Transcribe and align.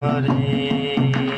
Hare 0.00 1.37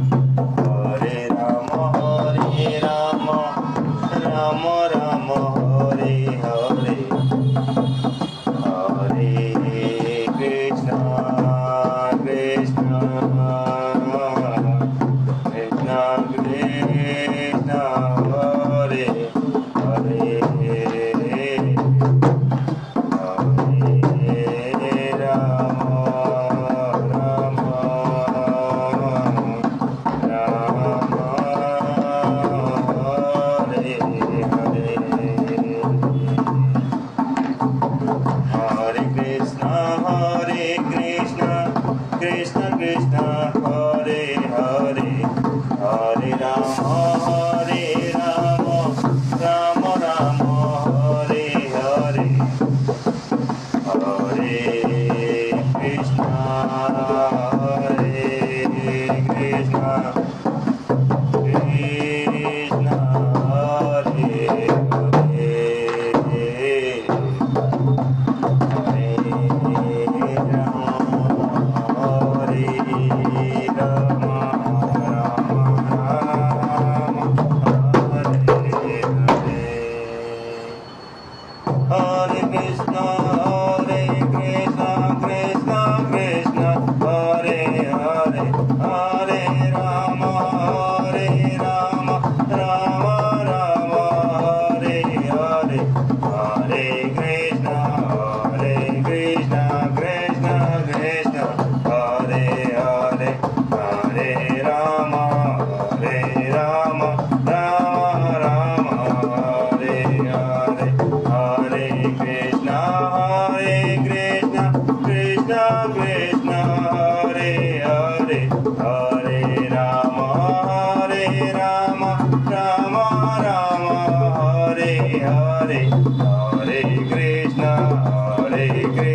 You 73.51 73.73
know. 73.73 74.00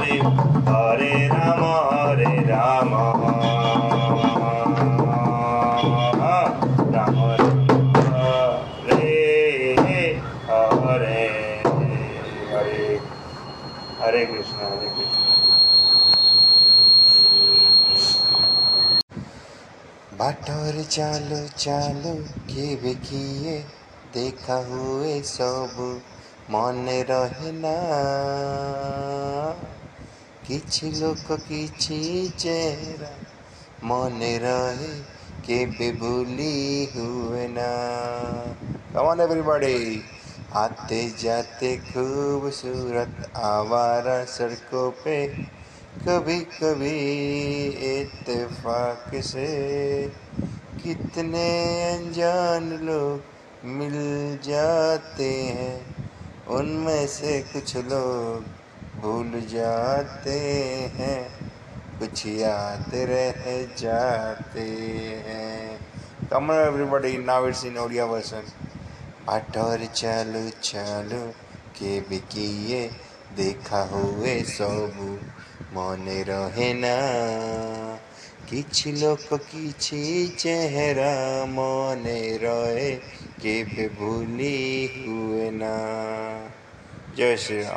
Hare 0.00 0.20
Hare 0.68 1.28
Ram 1.28 1.64
হরে 1.64 2.44
রাম। 2.46 2.94
রাম, 6.92 7.18
হরে 7.18 7.60
হরে 10.48 11.28
হরে 12.50 12.98
হরে। 14.00 14.26
কৃষ্ণ 14.26 14.64
হরে 14.64 14.88
কৃষ্ণ। 14.96 15.22
বাটর 20.18 20.84
চালো 20.90 21.48
চালো, 21.56 22.16
কেবে 22.48 22.94
কিয়ে? 23.02 23.62
দেখা 24.12 24.56
হুয়ে 24.56 25.22
সব, 25.24 25.98
মনে 26.50 27.04
রহে 27.04 27.52
না। 27.52 27.76
কিছু 30.46 30.86
লোক 31.00 31.26
चेहरा 31.26 32.32
চেহারা 32.38 33.12
মনে 33.82 34.34
রহে 34.38 34.92
কেবে 35.46 35.88
ভুলি 36.00 36.56
হুয়ে 36.94 37.44
না 37.56 37.70
কমন 38.94 39.18
এভরিবডি 39.20 39.78
आते 40.52 41.00
जाते 41.18 41.68
खूबसूरत 41.88 43.16
आवारा 43.36 44.24
सड़कों 44.26 44.90
पे 45.02 45.16
कभी 46.06 46.38
कभी 46.54 46.94
इतफाक 47.90 49.10
से। 49.22 49.46
कितने 50.82 51.44
अनजान 51.90 52.64
लोग 52.82 53.66
मिल 53.76 53.98
जाते 54.44 55.30
हैं, 55.56 55.76
उनमें 56.48 57.06
से 57.06 57.38
कुछ 57.42 57.76
लोग 57.76 58.59
भूल 59.02 59.30
जाते 59.48 60.38
हैं, 60.96 61.20
कुछ 61.98 62.26
याद 62.26 62.90
रह 62.94 63.40
जाते 63.78 64.68
हैं। 65.26 65.78
कमर 66.30 66.58
everybody 66.66 67.16
now 67.18 67.48
it's 67.48 67.64
in 67.64 67.78
version 68.12 68.44
अठोर 69.28 69.80
चालू 69.94 70.44
चालू, 70.62 71.22
के 71.76 72.00
बिकिए 72.00 72.82
देखा 73.36 73.82
हुए 73.82 74.34
सबू 74.56 75.10
মনে 75.74 76.18
রহে 76.28 76.70
না 76.74 76.96
কিছু 78.50 78.88
লোক 79.00 79.28
কিছু 79.50 79.98
চেহারা 80.38 81.12
মনে 81.56 82.22
রয়ে 82.44 82.90
কেবে 83.42 83.86
ভুলি 83.98 84.58
হুয়ে 84.94 85.48
না 85.60 85.74
জয় 87.16 87.36
শ্রীরাম 87.44 87.68